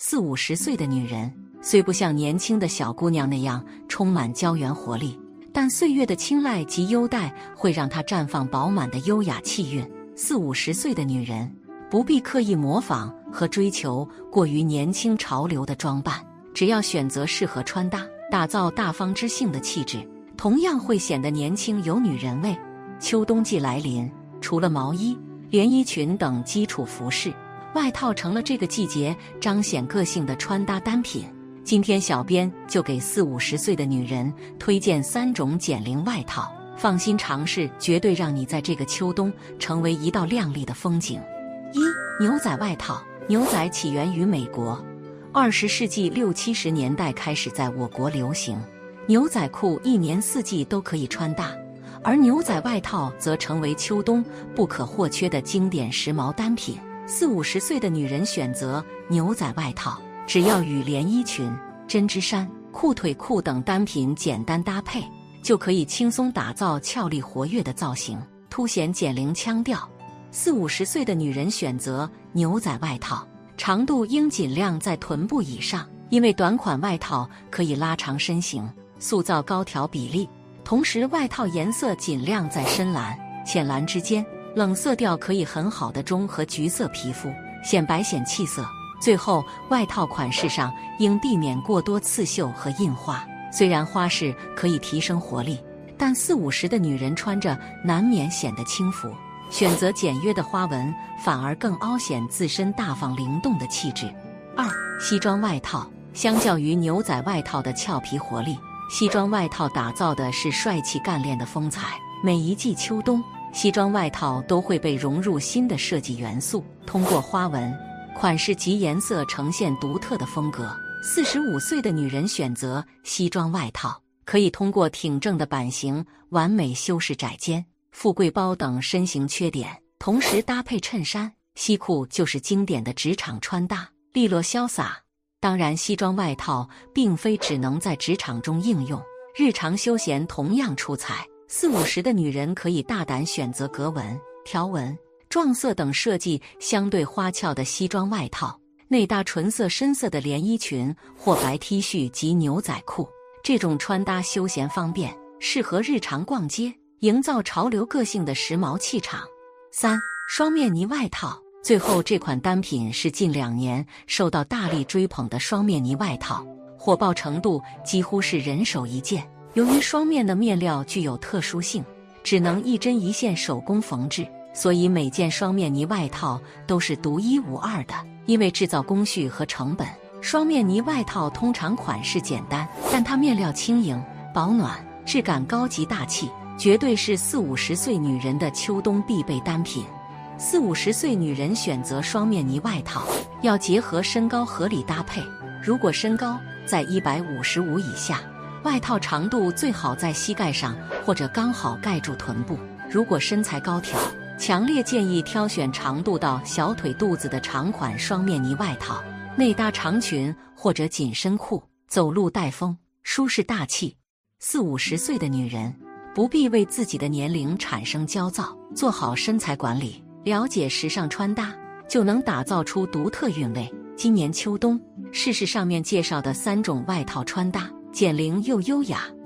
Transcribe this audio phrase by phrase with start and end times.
[0.00, 1.28] 四五十岁的女人
[1.60, 5.18] 虽不像年轻的小姑娘那样充满胶原活力，
[5.52, 9.84] 但岁月的青睐及优待会让她绽放饱满的优雅气韵。
[10.14, 11.52] 四五十岁的女人
[11.90, 16.24] 不必刻意模仿和追求过于年轻潮流的装扮，
[16.54, 22.56] 只要选择适合穿搭，打造大方知性的气质，同样会显得年轻有女人味。
[23.00, 24.08] 秋冬季来临，
[24.40, 25.18] 除了毛衣。
[25.50, 27.32] 连衣裙等基础服饰，
[27.74, 31.24] 外套成了这个季节彰显个性的穿搭单品。
[31.64, 41.20] 今天小编就给四五十岁的女人推荐三种减龄外套，放心尝试，绝对让你在这个秋冬成为一道亮丽的风景。
[41.72, 41.80] 一、
[42.22, 43.02] 牛仔外套。
[43.30, 44.82] 牛仔起源于美国，
[45.34, 48.58] 二十世纪六七十年代开始在我国流行。
[49.06, 51.54] 牛仔裤一年四季都可以穿搭。
[52.02, 56.78] 而牛仔外套则成为秋冬不可或缺的经典时髦单品。
[57.10, 61.50] 四五十岁的女人选择牛仔外套，只要与连衣裙、
[61.86, 65.02] 针织衫、裤腿裤等单品简单搭配，
[65.42, 69.88] 就可以轻松打造俏丽活跃的造型，凸显减龄腔调。
[70.30, 80.28] 四五十岁的女人选择牛仔外套，长度应尽量在臀部以上，因为短款外套可以拉长身形，塑造高挑比例。
[80.62, 84.22] 同时，外套颜色尽量在深蓝、浅蓝之间，
[84.54, 87.32] 冷色调可以很好的中和橘色皮肤，
[87.62, 88.66] 显白显气色。
[89.00, 95.60] 最后，外套款式上应避免过多刺绣和印花，虽然花式可以提升活力，
[95.96, 99.08] 但四五十的女人穿着难免显得轻浮。
[99.50, 100.92] 选择简约的花纹，
[101.24, 104.12] 反而更凹显自身大方灵动的气质。
[104.56, 104.68] 二、
[105.00, 108.58] 西装外套，相较于牛仔外套的俏皮活力。
[108.90, 111.94] 西装外套打造的是帅气干练的风采。
[112.22, 117.74] 每一季秋冬，西装外套都会被融入新的设计元素，通过花纹、
[118.14, 120.70] 款式及颜色呈现独特的风格。
[121.02, 134.98] 四十五岁的女人选择西装外套，可以通过挺正的版型完美修饰窄肩、富贵包等身形缺点，同时搭配衬衫、西裤，就是经典的职场穿搭，利落潇洒。
[135.40, 139.00] 当然，西装外套并非只能在职场中应用，
[139.36, 141.24] 日常休闲同样出彩。
[141.50, 144.96] 四五十的女人可以大胆选择格纹、条纹、
[145.30, 153.08] 撞色等设计相对花俏的西装外套，内搭纯色、深色的连衣裙或白 T 恤及牛仔裤。
[153.42, 159.22] 这种穿搭休闲方便，适合日常逛街，营造潮流个性的时髦气场。
[159.72, 159.98] 三、
[160.28, 161.42] 双面呢外套。
[161.62, 166.46] 最后，这款单品是近两年受到大力追捧的双面呢外套，
[166.78, 169.26] 火爆程度几乎是人手一件。
[169.58, 171.84] 由于双面的面料具有特殊性，
[172.22, 174.24] 只能一针一线手工缝制，
[174.54, 177.94] 所以每件双面呢外套都是独一无二的。
[178.26, 179.84] 因为制造工序和成本，
[180.20, 184.00] 双面呢外套通常款式简单，但它面料轻盈、
[184.32, 189.84] 保暖，质感高级大气，绝对是四五十岁女人的秋冬必备单品。
[190.38, 193.02] 四五十岁女人选择双面呢外套，
[193.42, 195.20] 要结合身高合理搭配。
[195.60, 198.20] 如果身高在一百五十五以下，
[198.68, 202.58] 外套长度最好在膝盖上或者刚好盖住臀部。
[202.90, 203.98] 如果身材高挑，
[204.38, 209.02] 强烈建议挑选长度到小腿肚子的长款双面呢外套，
[209.36, 213.96] 内搭长裙或者紧身裤，走路带风，舒适大气。
[214.38, 215.74] 四五十岁的女人
[216.14, 220.04] 不必为自己的年龄产生焦躁，做好身材管理。
[220.24, 221.54] 了解时尚穿搭，
[221.88, 223.66] 就能打造出独特韵味。
[223.96, 224.78] 今年秋冬，
[225.10, 229.17] 试试上面介绍的三种外套穿搭，减龄又优雅。